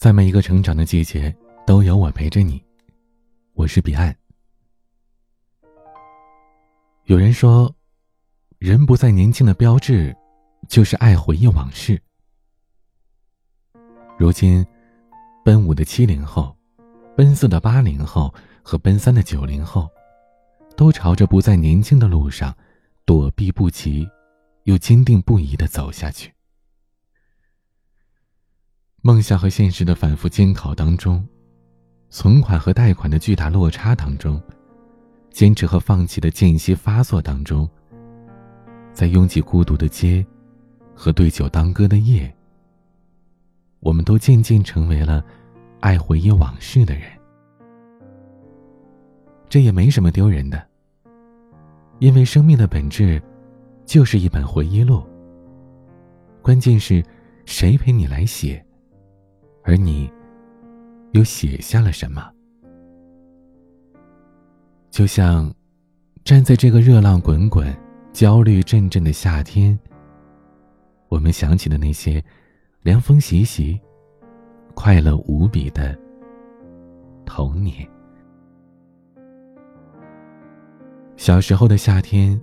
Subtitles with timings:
[0.00, 2.64] 在每一个成长的季节，都有我陪着你。
[3.52, 4.16] 我是彼岸。
[7.04, 7.70] 有人说，
[8.56, 10.16] 人不再年轻的标志，
[10.70, 12.00] 就是爱回忆往事。
[14.18, 14.66] 如今，
[15.44, 16.56] 奔五的七零后，
[17.14, 18.32] 奔四的八零后
[18.62, 19.86] 和奔三的九零后，
[20.78, 22.56] 都朝着不再年轻的路上，
[23.04, 24.08] 躲避不及，
[24.64, 26.32] 又坚定不移的走下去。
[29.02, 31.26] 梦想和现实的反复煎烤当中，
[32.10, 34.38] 存款和贷款的巨大落差当中，
[35.30, 37.66] 坚持和放弃的间歇发作当中，
[38.92, 40.24] 在拥挤孤独的街，
[40.94, 42.30] 和对酒当歌的夜，
[43.78, 45.24] 我们都渐渐成为了
[45.80, 47.04] 爱回忆往事的人。
[49.48, 50.62] 这也没什么丢人的，
[52.00, 53.20] 因为生命的本质，
[53.86, 55.02] 就是一本回忆录。
[56.42, 57.02] 关键是，
[57.46, 58.62] 谁陪你来写？
[59.62, 60.10] 而你，
[61.12, 62.32] 又写下了什么？
[64.90, 65.52] 就像，
[66.24, 67.74] 站在这个热浪滚滚、
[68.12, 69.78] 焦虑阵阵的夏天，
[71.08, 72.22] 我们想起的那些
[72.82, 73.80] 凉风习习、
[74.74, 75.96] 快乐无比的
[77.24, 77.86] 童年。
[81.16, 82.40] 小时候的夏天，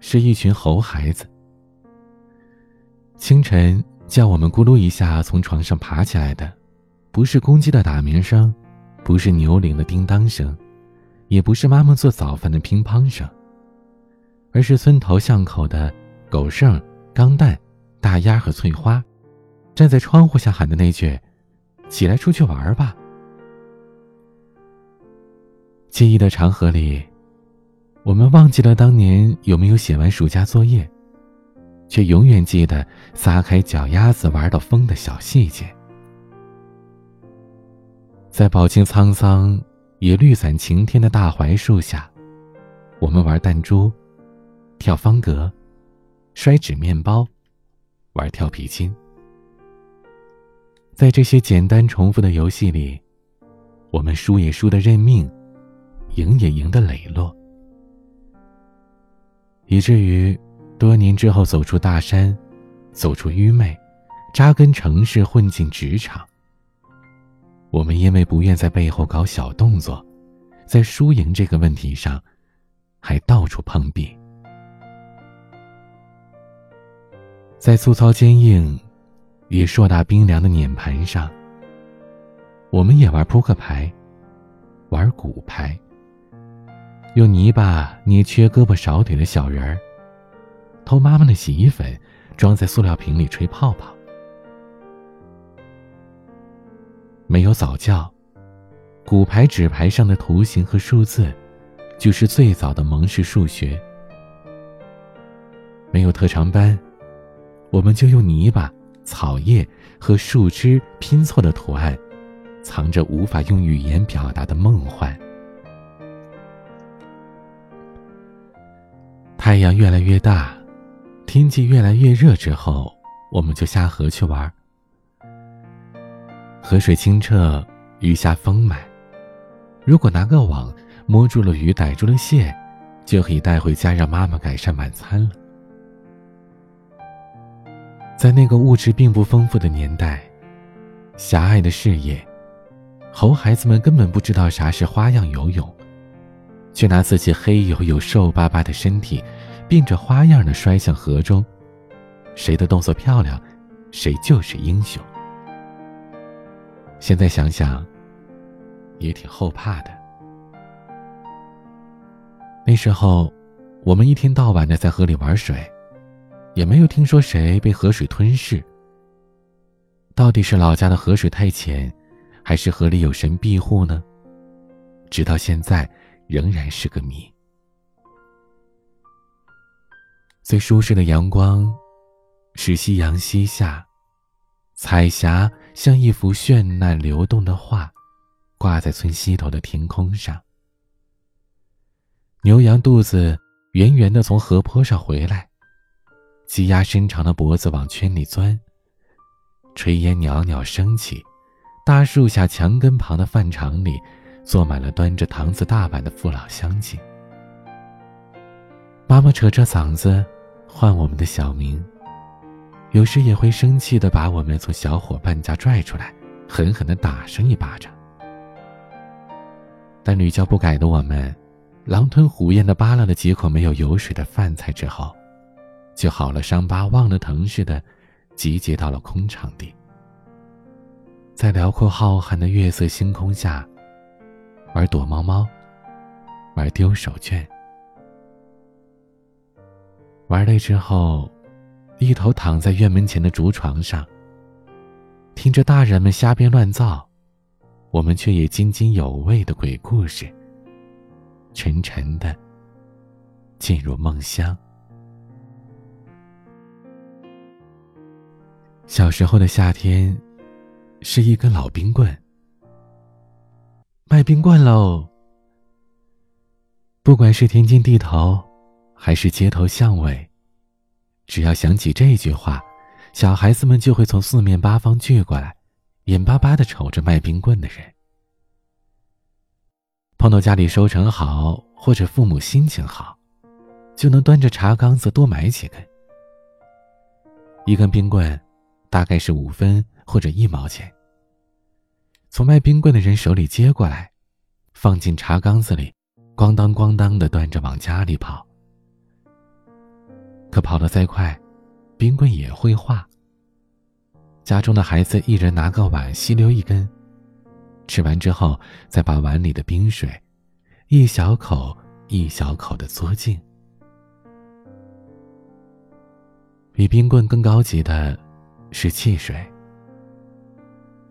[0.00, 1.26] 是一群猴孩子。
[3.16, 3.84] 清晨。
[4.08, 6.50] 叫我们咕噜一下从床上爬起来的，
[7.12, 8.52] 不是公鸡的打鸣声，
[9.04, 10.56] 不是牛铃的叮当声，
[11.28, 13.28] 也不是妈妈做早饭的乒乓声，
[14.50, 15.92] 而是村头巷口的
[16.30, 16.80] 狗剩、
[17.12, 17.56] 钢蛋、
[18.00, 19.04] 大鸭和翠花，
[19.74, 21.16] 站在窗户下喊的那句
[21.90, 22.96] ：“起来出去玩吧。”
[25.90, 27.02] 记忆的长河里，
[28.04, 30.88] 我们忘记了当年有没有写完暑假作业。
[31.88, 35.64] 却永远记得撒开脚丫子玩到疯的小细节，
[38.30, 39.58] 在饱经沧桑
[39.98, 42.08] 也绿伞晴天的大槐树下，
[43.00, 43.90] 我们玩弹珠、
[44.78, 45.50] 跳方格、
[46.34, 47.26] 摔纸面包、
[48.12, 48.94] 玩跳皮筋。
[50.94, 53.00] 在这些简单重复的游戏里，
[53.90, 55.30] 我们输也输的认命，
[56.16, 57.34] 赢也赢的磊落，
[59.66, 60.38] 以至于。
[60.78, 62.36] 多年之后，走出大山，
[62.92, 63.76] 走出愚昧，
[64.32, 66.24] 扎根城市，混进职场。
[67.70, 70.04] 我们因为不愿在背后搞小动作，
[70.66, 72.22] 在输赢这个问题上，
[73.00, 74.16] 还到处碰壁。
[77.58, 78.78] 在粗糙坚硬，
[79.48, 81.28] 与硕大冰凉的碾盘上，
[82.70, 83.92] 我们也玩扑克牌，
[84.90, 85.76] 玩骨牌，
[87.16, 89.76] 用泥巴捏缺胳膊少腿的小人儿。
[90.88, 91.94] 偷妈妈的洗衣粉，
[92.34, 93.94] 装在塑料瓶里吹泡泡。
[97.26, 98.10] 没有早教，
[99.04, 101.30] 骨牌纸牌上的图形和数字，
[101.98, 103.78] 就是最早的蒙氏数学。
[105.92, 106.78] 没有特长班，
[107.68, 108.72] 我们就用泥巴、
[109.04, 109.68] 草叶
[110.00, 111.94] 和树枝拼凑的图案，
[112.62, 115.14] 藏着无法用语言表达的梦幻。
[119.36, 120.57] 太阳越来越大。
[121.28, 122.90] 天气越来越热之后，
[123.30, 124.50] 我们就下河去玩。
[126.62, 127.62] 河水清澈，
[128.00, 128.78] 鱼虾丰满。
[129.84, 130.74] 如果拿个网
[131.04, 132.50] 摸住了鱼，逮住了蟹，
[133.04, 135.30] 就可以带回家让妈妈改善晚餐了。
[138.16, 140.22] 在那个物质并不丰富的年代，
[141.18, 142.26] 狭隘的视野，
[143.12, 145.76] 猴孩子们根本不知道啥是花样游泳，
[146.72, 149.22] 却拿自己黑黝黝、瘦巴巴的身体。
[149.68, 151.44] 变着花样的摔向河中，
[152.34, 153.40] 谁的动作漂亮，
[153.92, 155.02] 谁就是英雄。
[156.98, 157.86] 现在想想，
[158.98, 159.90] 也挺后怕的。
[162.66, 163.32] 那时候，
[163.84, 165.56] 我们一天到晚的在河里玩水，
[166.54, 168.62] 也没有听说谁被河水吞噬。
[170.14, 171.92] 到底是老家的河水太浅，
[172.42, 174.02] 还是河里有神庇护呢？
[175.10, 175.88] 直到现在，
[176.26, 177.30] 仍然是个谜。
[180.48, 181.70] 最舒适的阳光，
[182.54, 183.86] 是夕阳西下，
[184.74, 187.92] 彩霞像一幅绚烂流动的画，
[188.56, 190.40] 挂在村西头的天空上。
[192.44, 193.38] 牛羊肚子
[193.72, 195.46] 圆圆的从河坡上回来，
[196.46, 198.58] 鸡鸭伸长的脖子往圈里钻。
[199.74, 201.22] 炊烟袅袅升起，
[201.84, 204.00] 大树下墙根旁的饭场里，
[204.46, 206.98] 坐满了端着搪瓷大碗的父老乡亲。
[209.06, 210.24] 妈妈扯着嗓子。
[210.68, 211.82] 唤我们的小名，
[212.92, 216.14] 有时也会生气的把我们从小伙伴家拽出来，
[216.48, 217.92] 狠狠的打上一巴掌。
[220.04, 221.34] 但屡教不改的我们，
[221.84, 225.12] 狼吞虎咽的扒拉了几口没有油水的饭菜之后，
[225.94, 227.82] 就好了伤疤忘了疼似的，
[228.36, 229.74] 集结到了空场地，
[231.34, 233.66] 在辽阔浩瀚的月色星空下，
[234.74, 235.46] 玩躲猫猫，
[236.54, 237.44] 玩丢手绢。
[240.28, 241.30] 玩累之后，
[241.98, 244.06] 一头躺在院门前的竹床上，
[245.34, 247.08] 听着大人们瞎编乱造，
[247.90, 250.30] 我们却也津津有味的鬼故事，
[251.54, 252.36] 沉沉的
[253.58, 254.56] 进入梦乡。
[258.86, 260.14] 小时候的夏天，
[261.00, 262.14] 是一根老冰棍，
[264.10, 265.08] 卖冰棍喽！
[267.02, 268.47] 不管是田间地头。
[269.00, 270.28] 还是街头巷尾，
[271.26, 272.60] 只要想起这句话，
[273.12, 275.54] 小孩子们就会从四面八方聚过来，
[276.04, 277.76] 眼巴巴的瞅着卖冰棍的人。
[280.18, 283.16] 碰到家里收成好或者父母心情好，
[283.94, 285.80] 就能端着茶缸子多买几根。
[287.66, 288.38] 一根冰棍，
[288.90, 290.92] 大概是五分或者一毛钱。
[292.30, 294.10] 从卖冰棍的人手里接过来，
[294.74, 295.94] 放进茶缸子里，
[296.34, 298.47] 咣当咣当的端着往家里跑。
[300.50, 301.38] 可跑得再快，
[301.96, 303.06] 冰棍也会化。
[304.44, 306.88] 家中的孩子一人拿个碗，吸溜一根，
[307.86, 308.58] 吃完之后，
[308.88, 310.08] 再把碗里的冰水
[310.88, 311.76] 一小口
[312.08, 313.38] 一小口的嘬净。
[316.72, 318.18] 比冰棍更高级的，
[318.70, 319.36] 是汽水。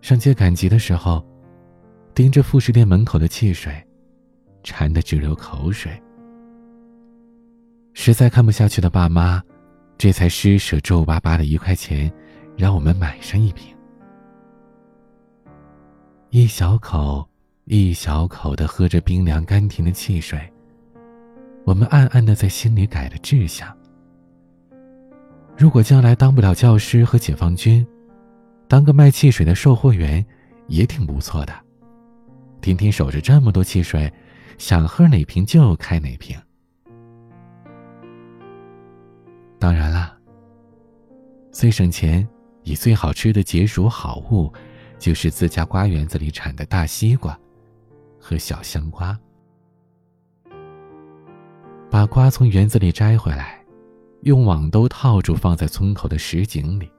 [0.00, 1.24] 上街赶集的时候，
[2.14, 3.72] 盯着副食店门口的汽水，
[4.64, 6.00] 馋得直流口水。
[8.00, 9.42] 实在看不下去的爸妈，
[9.98, 12.10] 这才施舍皱巴巴的一块钱，
[12.56, 13.76] 让我们买上一瓶。
[16.30, 17.28] 一小口
[17.64, 20.40] 一小口的喝着冰凉甘甜的汽水，
[21.64, 23.76] 我们暗暗的在心里改了志向：
[25.56, 27.84] 如果将来当不了教师和解放军，
[28.68, 30.24] 当个卖汽水的售货员
[30.68, 31.52] 也挺不错的。
[32.60, 34.10] 天天守着这么多汽水，
[34.56, 36.40] 想喝哪瓶就开哪瓶。
[39.58, 40.16] 当然啦，
[41.50, 42.26] 最省钱
[42.62, 44.52] 也最好吃的解暑好物，
[44.98, 47.38] 就是自家瓜园子里产的大西瓜
[48.20, 49.18] 和小香瓜。
[51.90, 53.64] 把瓜从园子里摘回来，
[54.22, 56.90] 用网兜套住，放在村口的石井里，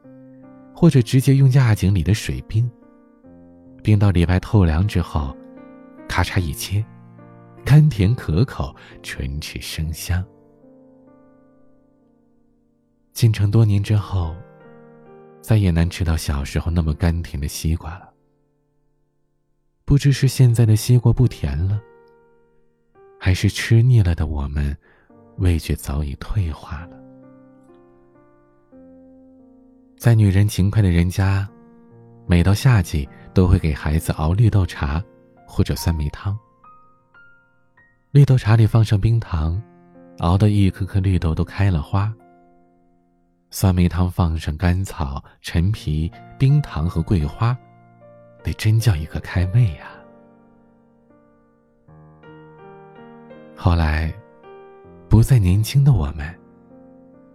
[0.76, 2.70] 或者直接用压井里的水冰，
[3.82, 5.34] 冰到里外透凉之后，
[6.08, 6.84] 咔嚓一切，
[7.64, 10.26] 甘甜可口，唇齿生香。
[13.20, 14.34] 进城多年之后，
[15.42, 18.10] 再也难吃到小时候那么甘甜的西瓜了。
[19.84, 21.82] 不知是现在的西瓜不甜了，
[23.20, 24.74] 还是吃腻了的我们，
[25.36, 26.98] 味觉早已退化了。
[29.98, 31.46] 在女人勤快的人家，
[32.26, 35.04] 每到夏季都会给孩子熬绿豆茶
[35.46, 36.40] 或者酸梅汤。
[38.12, 39.62] 绿豆茶里放上冰糖，
[40.20, 42.16] 熬的一颗颗绿豆都开了花。
[43.52, 47.58] 酸梅汤放上甘草、陈皮、冰糖和桂花，
[48.44, 49.90] 得真叫一个开胃呀！
[53.56, 54.14] 后来，
[55.10, 56.32] 不再年轻的我们，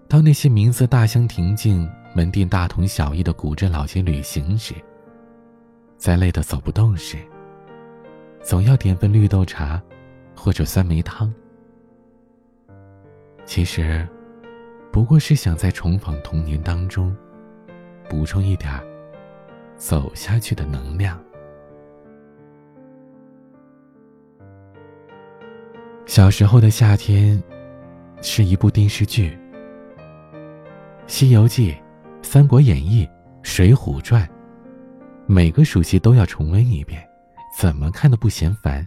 [0.06, 4.72] 当那些名字大相庭径、门店大同小异的古镇老街旅行时，
[5.98, 7.18] 在累得走不动时，
[8.40, 9.82] 总要点份绿豆茶，
[10.36, 11.34] 或者酸梅汤。
[13.44, 14.08] 其实。
[14.94, 17.12] 不过是想在重访童年当中，
[18.08, 18.70] 补充一点
[19.76, 21.20] 走下去的能量。
[26.06, 27.42] 小时候的夏天，
[28.22, 29.30] 是一部电视剧，
[31.08, 31.72] 《西游记》
[32.22, 33.04] 《三国演义》
[33.42, 34.22] 《水浒传》，
[35.26, 37.04] 每个暑期都要重温一遍，
[37.58, 38.86] 怎么看都不嫌烦。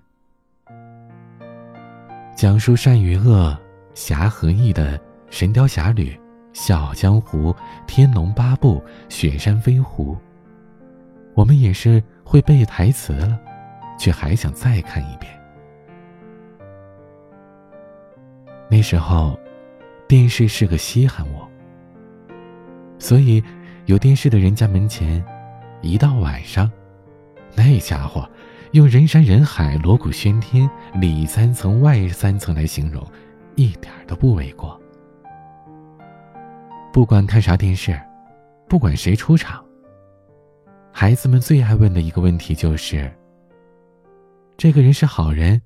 [2.33, 3.59] 讲述善与恶、
[3.93, 4.97] 侠和义的。
[5.29, 6.09] 《神雕侠侣》
[6.53, 7.51] 《笑傲江湖》
[7.85, 8.79] 《天龙八部》
[9.09, 10.15] 《雪山飞狐》，
[11.33, 13.39] 我们也是会背台词了，
[13.99, 15.31] 却还想再看一遍。
[18.69, 19.39] 那时候，
[20.07, 21.41] 电视是个稀罕物，
[22.97, 23.43] 所以
[23.85, 25.23] 有电视的人家门前，
[25.81, 26.71] 一到晚上，
[27.55, 28.29] 那家伙
[28.71, 33.05] 用人山人海、锣鼓喧天、里三层外三层来形容，
[33.55, 34.81] 一点都不为过。
[36.97, 37.95] 不管看啥电视，
[38.67, 39.63] 不管谁出场，
[40.91, 43.15] 孩子们最爱问的一个问题就是：
[44.57, 45.61] 这个人是好人，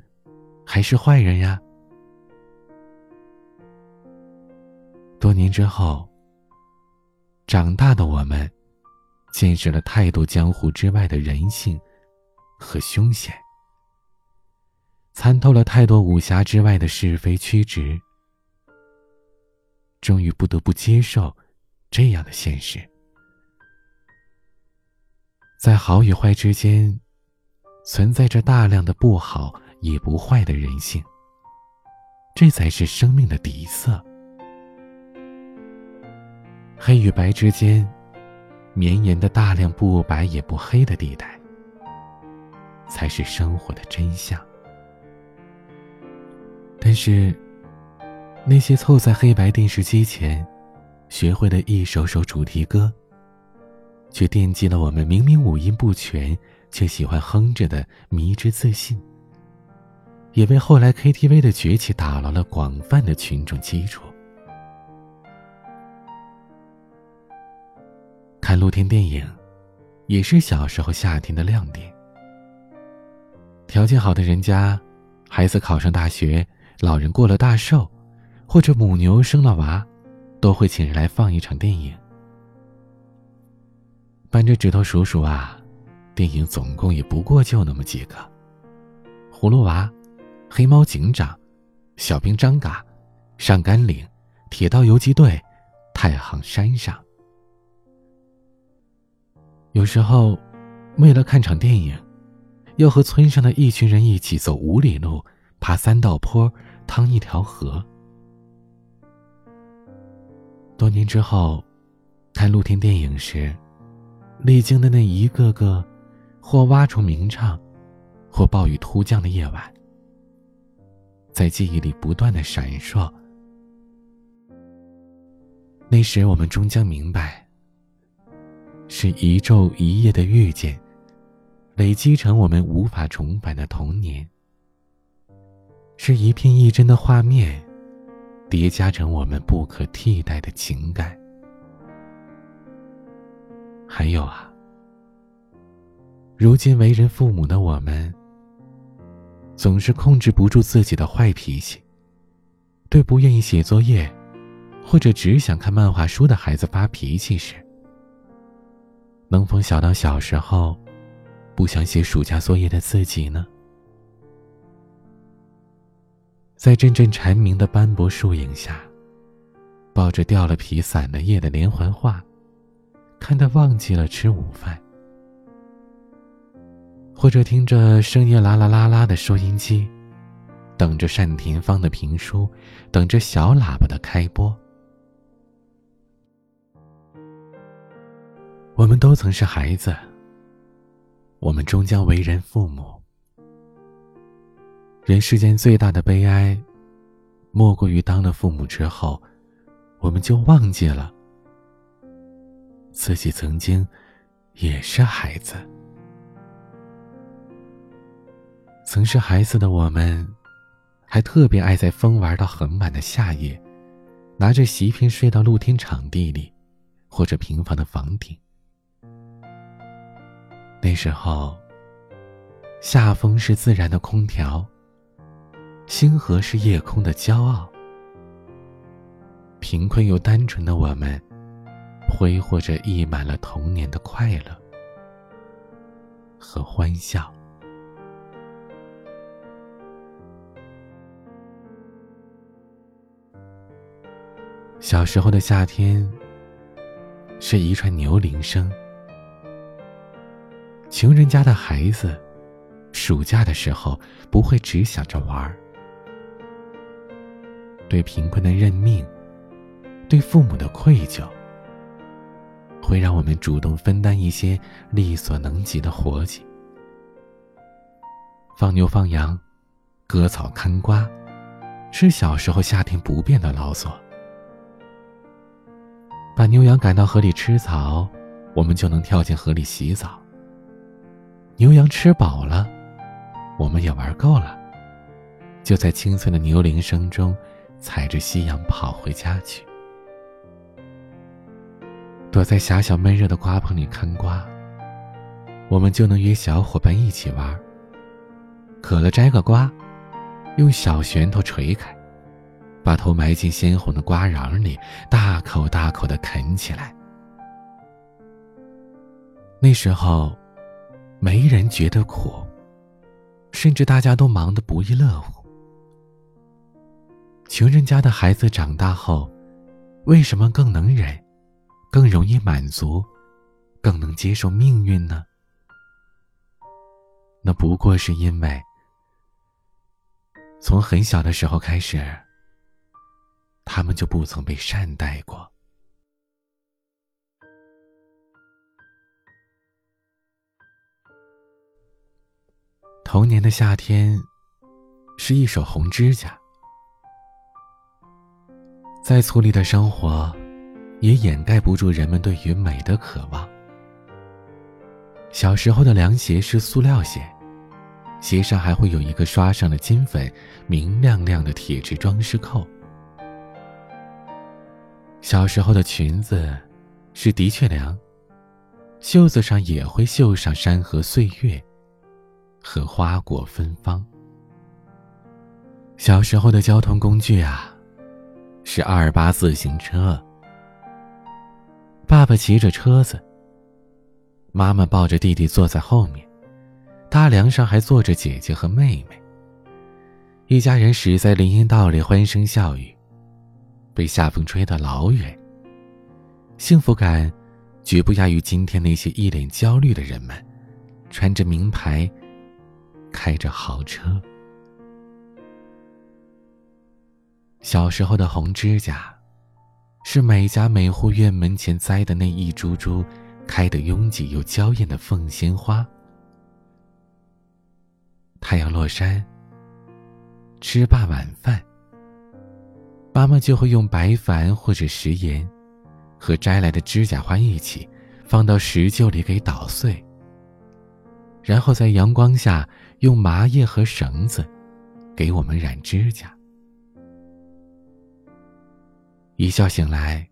[0.66, 1.58] 还是坏人呀？
[5.22, 6.06] 多年之后，
[7.48, 8.52] 长大的我们，
[9.32, 11.80] 见识了太多江湖之外的人性
[12.60, 13.34] 和凶险，
[15.14, 17.98] 参透了太多武侠之外的是非曲直，
[20.02, 21.36] 终于不得不接受
[21.90, 22.80] 这样的现实。
[25.60, 27.00] 在好与坏之间，
[27.86, 31.04] 存在着大量的不好也不坏的人性。
[32.34, 34.04] 这才是生命的底色。
[36.80, 37.88] 黑与白之间，
[38.74, 41.40] 绵延的大量不白也不黑的地带，
[42.88, 44.40] 才是生活的真相。
[46.80, 47.36] 但是，
[48.44, 50.46] 那些凑在黑白电视机前，
[51.10, 52.92] 学会了一首首主题歌。
[54.10, 56.38] 却惦记了我们明明五音不全，
[56.70, 59.00] 却喜欢哼着的迷之自信，
[60.34, 64.04] 也为后来 KTV 的崛起打牢了广泛的群众基础。
[68.42, 69.26] 看露天电影，
[70.08, 71.90] 也是小时候夏天的亮点。
[73.66, 74.78] 条件好的人家，
[75.30, 76.46] 孩子考上大学，
[76.82, 77.90] 老人过了大寿，
[78.52, 79.82] 或者母牛生了娃，
[80.42, 81.98] 都会请人来放一场电影。
[84.30, 85.58] 扳着指头数数啊，
[86.14, 88.16] 电影总共也不过就那么几个：
[89.32, 89.90] 葫芦娃、
[90.50, 91.34] 黑猫警长、
[91.96, 92.86] 小兵张嘎、
[93.38, 94.06] 上甘岭、
[94.50, 95.42] 铁道游击队、
[95.94, 97.02] 太行山上。
[99.72, 100.38] 有时候，
[100.98, 101.98] 为了看场电影，
[102.76, 105.24] 要和村上的一群人一起走五里路，
[105.62, 106.52] 爬三道坡，
[106.86, 107.82] 趟一条河。
[110.82, 111.64] 多年之后，
[112.34, 113.56] 看露天电影时。
[114.40, 115.86] 历经的那一个个，
[116.42, 117.60] 或蛙虫鸣唱，
[118.32, 119.72] 或暴雨突降的夜晚，
[121.32, 123.08] 在记忆里不断的闪烁。
[125.88, 127.48] 那时我们终将明白，
[128.88, 130.80] 是一昼一夜的遇见，
[131.76, 134.26] 累积成我们无法重返的童年；
[135.96, 137.64] 是一片一帧的画面，
[138.52, 141.18] 叠加成我们不可替代的情感。
[143.88, 144.52] 还有啊，
[146.36, 148.14] 如今为人父母的我们，
[149.56, 151.82] 总是控制不住自己的坏脾气，
[152.90, 154.14] 对不愿意写作业，
[154.86, 157.56] 或者只想看漫画书的孩子发脾气时，
[159.30, 160.78] 能否想到小时候
[161.56, 163.48] 不想写暑假作业的自己呢？
[166.62, 168.80] 在阵阵蝉鸣的斑驳树影下，
[169.96, 172.24] 抱着掉了皮、散了叶的连环画。
[173.20, 174.80] 看得忘记了吃午饭，
[177.16, 179.90] 或者听着声音啦啦啦啦的收音机，
[180.78, 182.48] 等着单田芳的评书，
[182.92, 184.56] 等着小喇叭的开播。
[188.76, 189.96] 我们都曾是孩子，
[191.40, 193.01] 我们终将为人父母。
[195.04, 196.56] 人世间最大的悲哀，
[197.50, 199.20] 莫过于当了父母之后，
[199.98, 201.12] 我们就忘记了。
[202.92, 203.86] 自己曾经
[204.54, 205.56] 也是孩子，
[208.86, 210.28] 曾是孩子的我们，
[211.04, 213.60] 还特别爱在疯玩到很晚的夏夜，
[214.38, 216.54] 拿着席片睡到露天场地里，
[217.08, 218.38] 或者平房的房顶。
[220.80, 221.58] 那时候，
[222.82, 224.64] 夏风是自然的空调，
[225.86, 227.72] 星河是夜空的骄傲。
[229.60, 231.22] 贫困又单纯的我们。
[232.14, 234.56] 挥霍着溢满了童年的快乐
[236.38, 237.34] 和欢笑。
[244.80, 246.08] 小时候的夏天，
[247.40, 248.70] 是一串牛铃声。
[250.90, 252.20] 穷人家的孩子，
[252.92, 255.58] 暑假的时候不会只想着玩儿，
[257.92, 259.06] 对贫困的认命，
[260.08, 261.28] 对父母的愧疚。
[262.82, 264.58] 会让我们主动分担一些
[264.92, 266.42] 力所能及的活计，
[268.58, 269.38] 放牛放羊，
[270.08, 271.06] 割草看瓜，
[271.92, 273.92] 是小时候夏天不变的劳作。
[276.34, 278.08] 把牛羊赶到河里吃草，
[278.56, 280.18] 我们就能跳进河里洗澡。
[281.58, 282.66] 牛羊吃饱了，
[283.60, 284.58] 我们也玩够了，
[285.62, 287.36] 就在清脆的牛铃声中，
[287.82, 289.66] 踩着夕阳跑回家去。
[292.32, 294.46] 躲在狭小闷热的瓜棚里看瓜，
[295.68, 297.60] 我们就能约小伙伴一起玩。
[298.82, 299.70] 渴了摘个瓜，
[300.58, 301.94] 用小拳头锤开，
[302.84, 306.96] 把头埋进鲜红的瓜瓤里，大口大口的啃起来。
[309.60, 310.36] 那时候，
[311.20, 312.34] 没人觉得苦，
[313.52, 315.41] 甚至大家都忙得不亦乐乎。
[317.52, 319.30] 穷人家的孩子长大后，
[320.06, 321.22] 为什么更能忍，
[321.92, 323.04] 更容易满足，
[323.84, 325.26] 更能接受命运呢？
[327.44, 328.64] 那不过是因为，
[330.62, 332.02] 从很小的时候开始，
[333.66, 335.52] 他们就不曾被善待过。
[343.04, 344.18] 童年的夏天，
[345.18, 346.41] 是一手红指甲。
[349.12, 350.34] 再粗粝的生活，
[351.02, 353.46] 也掩盖不住人们对于美的渴望。
[355.34, 357.22] 小时候的凉鞋是塑料鞋，
[358.22, 360.32] 鞋上还会有一个刷上了金粉、
[360.66, 362.66] 明亮亮的铁质装饰扣。
[365.20, 366.58] 小时候的裙子
[367.14, 368.00] 是的确凉，
[369.02, 371.62] 袖子上也会绣上山河岁月
[372.64, 374.06] 和花果芬芳。
[375.98, 377.71] 小时候的交通工具啊，
[378.74, 380.18] 是二八自行车。
[382.08, 383.22] 爸爸骑着车子。
[384.54, 386.26] 妈妈抱着弟弟坐在后面，
[387.10, 389.22] 大梁上还坐着姐姐和妹妹。
[390.48, 392.96] 一家人驶在林荫道里，欢声笑语，
[393.94, 395.38] 被夏风吹得老远。
[396.58, 397.30] 幸福感，
[397.84, 400.34] 绝不亚于今天那些一脸焦虑的人们，
[401.10, 402.10] 穿着名牌，
[403.12, 404.22] 开着豪车。
[407.62, 409.16] 小时候的红指甲，
[410.04, 413.06] 是每家每户院门前栽的那一株株。
[413.48, 415.86] 开得拥挤又娇艳的凤仙花。
[418.40, 419.22] 太阳落山，
[420.62, 421.62] 吃罢晚饭，
[423.14, 425.46] 妈妈就会用白矾或者食盐，
[426.18, 427.90] 和摘来的指甲花一起，
[428.24, 430.02] 放到石臼里给捣碎。
[431.44, 432.66] 然后在阳光下
[433.00, 434.48] 用麻叶和绳子，
[435.14, 436.34] 给我们染指甲。
[439.42, 440.24] 一觉醒来。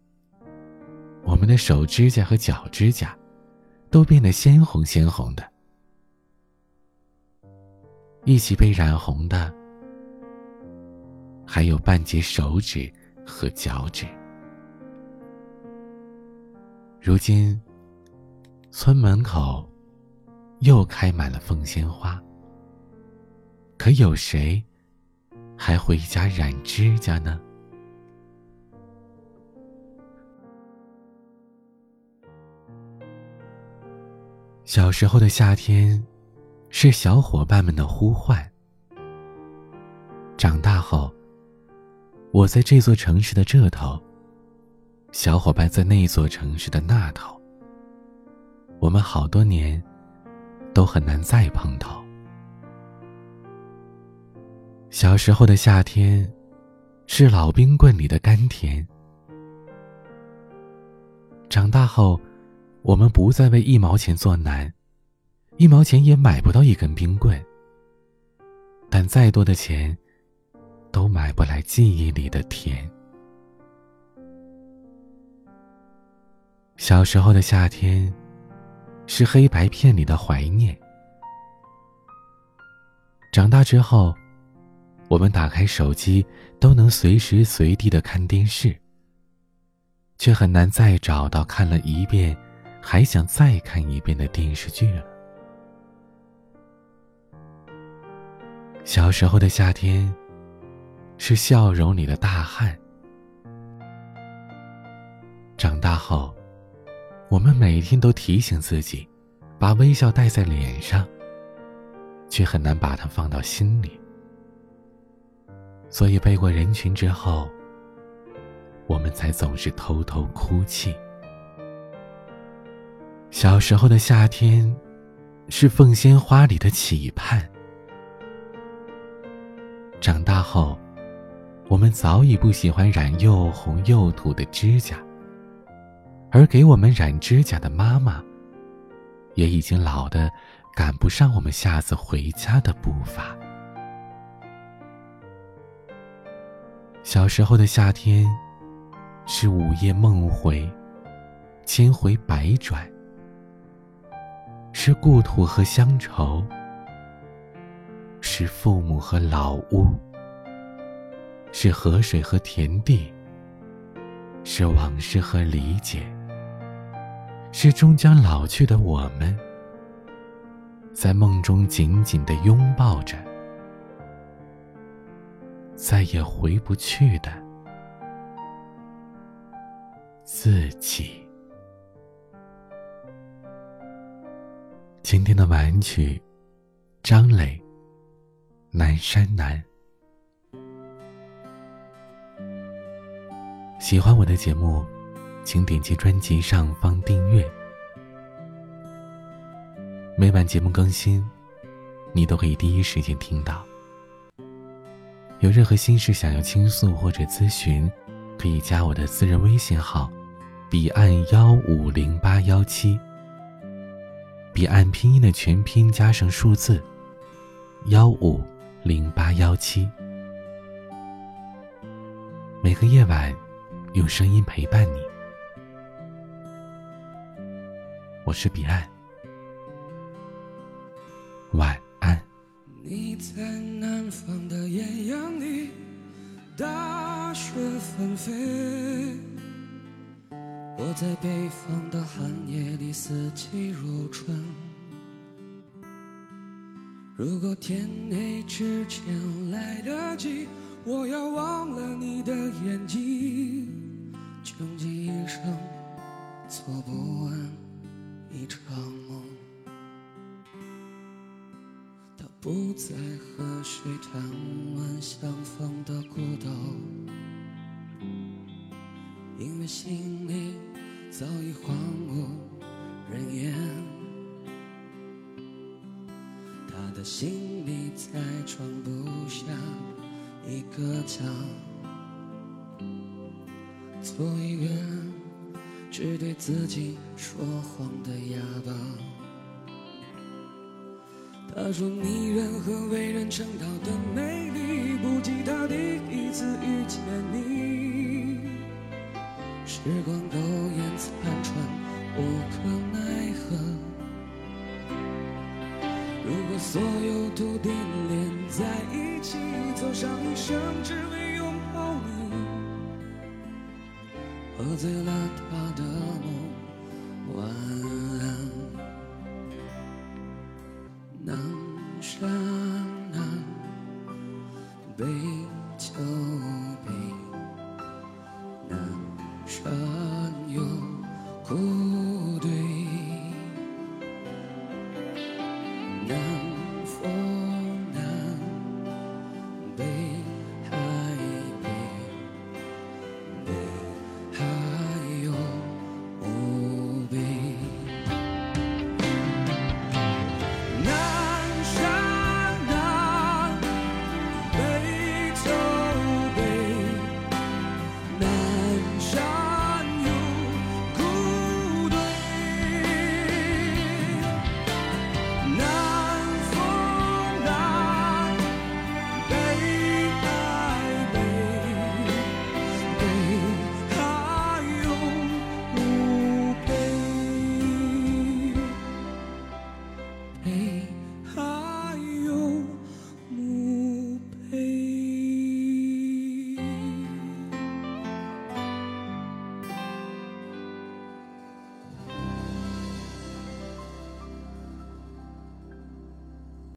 [1.24, 3.18] 我们的手指甲和脚指甲，
[3.90, 5.52] 都变得鲜红鲜红的。
[8.24, 9.52] 一起被染红的，
[11.44, 12.88] 还有半截手指
[13.26, 14.06] 和脚趾。
[17.02, 17.60] 如今，
[18.70, 19.68] 村门口
[20.60, 22.22] 又开满了凤仙花。
[23.76, 24.64] 可有谁
[25.58, 27.42] 还回家染指甲呢？
[34.70, 36.00] 小时候的夏天，
[36.70, 38.40] 是小伙伴们的呼唤。
[40.38, 41.12] 长大后，
[42.32, 44.00] 我在这座城市的这头，
[45.12, 47.36] 小伙伴在那座城市的那头。
[48.80, 49.82] 我们好多年，
[50.72, 52.00] 都很难再碰头。
[54.92, 56.32] 小时候的夏天，
[57.08, 58.88] 是老冰棍里的甘甜。
[61.50, 62.22] 长大后。
[62.82, 64.74] 我们不再为一毛钱作难，
[65.58, 67.40] 一毛钱也买不到一根冰棍。
[68.90, 69.96] 但再多的钱，
[70.92, 72.90] 都买不来记忆里的甜。
[76.78, 78.12] 小时候的夏天，
[79.06, 80.76] 是黑白片里的怀念。
[83.32, 84.16] 长大之后，
[85.10, 86.26] 我们打开手机
[86.60, 88.76] 都能随时随地的看电视，
[90.18, 92.36] 却很难再找到看了一遍。
[92.82, 95.04] 还想再看一遍的电视剧了。
[98.84, 100.12] 小时候的夏天，
[101.18, 102.76] 是笑容里的大汗。
[105.58, 106.34] 长大后，
[107.30, 109.08] 我们每天都提醒自己，
[109.60, 111.06] 把微笑带在脸上，
[112.30, 114.00] 却很难把它放到心里。
[115.90, 117.48] 所以背过人群之后，
[118.88, 120.96] 我们才总是偷偷哭泣。
[123.32, 124.76] 小时候的夏天，
[125.50, 127.48] 是凤仙花里的期盼。
[130.02, 130.78] 长大后，
[131.68, 134.98] 我们早已不喜欢染又红又土的指甲，
[136.32, 138.22] 而给我们染指甲的妈妈，
[139.36, 140.30] 也已经老的
[140.76, 143.38] 赶不上我们下次回家的步伐。
[147.04, 148.28] 小时候的夏天，
[149.28, 150.70] 是午夜梦回，
[151.64, 152.90] 千回百转。
[154.72, 156.44] 是故土和乡愁，
[158.22, 159.88] 是父母和老屋，
[161.52, 163.14] 是河水和田地，
[164.44, 166.04] 是往事和理解，
[167.52, 169.38] 是终将老去的我们，
[170.94, 173.18] 在梦中紧紧的拥抱着，
[175.76, 177.32] 再也回不去的
[180.24, 181.29] 自己。
[185.02, 186.22] 今天的晚安曲，
[187.02, 187.46] 张磊，
[188.70, 189.62] 《南山南》。
[193.80, 194.86] 喜欢我的节目，
[195.44, 197.50] 请点击专辑上方订阅。
[200.16, 201.26] 每晚节目更新，
[202.14, 203.66] 你都可以第一时间听到。
[205.40, 207.90] 有任何心事想要倾诉或者咨询，
[208.38, 210.12] 可以加我的私人微信号：
[210.70, 213.00] 彼岸幺五零八幺七。
[214.54, 216.84] 彼岸拼音的全拼加上数字
[217.86, 218.44] 幺五
[218.84, 219.90] 零八幺七，
[222.62, 223.34] 每个夜晚
[223.94, 225.00] 用声音陪伴你。
[228.26, 228.86] 我是彼岸，
[231.54, 232.22] 晚安。
[232.84, 235.70] 你在南方的艳阳里，
[236.58, 238.34] 大雪纷飞。
[240.82, 244.42] 我在北方的寒夜里，四季如春。
[247.18, 249.04] 如果天黑之前
[249.52, 250.48] 来得及，
[250.86, 253.68] 我要忘了你的眼睛，
[254.42, 255.44] 穷极一生
[256.48, 257.38] 做不完
[258.32, 258.62] 一场
[259.10, 259.22] 梦。
[262.18, 264.22] 他不再和谁谈
[264.76, 266.50] 论相逢的孤岛，
[269.38, 270.49] 因为心里。
[271.12, 271.76] 早已荒
[272.08, 272.28] 无
[273.12, 273.54] 人烟，
[276.68, 278.90] 他的心里再装不
[279.28, 279.44] 下
[280.48, 281.26] 一个家，
[284.02, 284.68] 做一个
[285.92, 288.72] 只对自己说谎的哑巴。
[291.54, 295.74] 他说你人和为人称道的美丽，不及他第
[296.10, 297.02] 一次遇见
[297.34, 297.89] 你。
[299.82, 301.10] 时光苟延残
[301.42, 301.56] 喘，
[302.18, 302.20] 无
[302.52, 302.58] 可
[302.92, 303.00] 奈
[303.32, 303.56] 何。
[306.26, 307.70] 如果所有土地
[308.10, 308.12] 连
[308.50, 309.38] 在一起，
[309.76, 312.36] 走上一生只为拥抱你，
[314.58, 318.69] 喝醉了他的梦，晚安。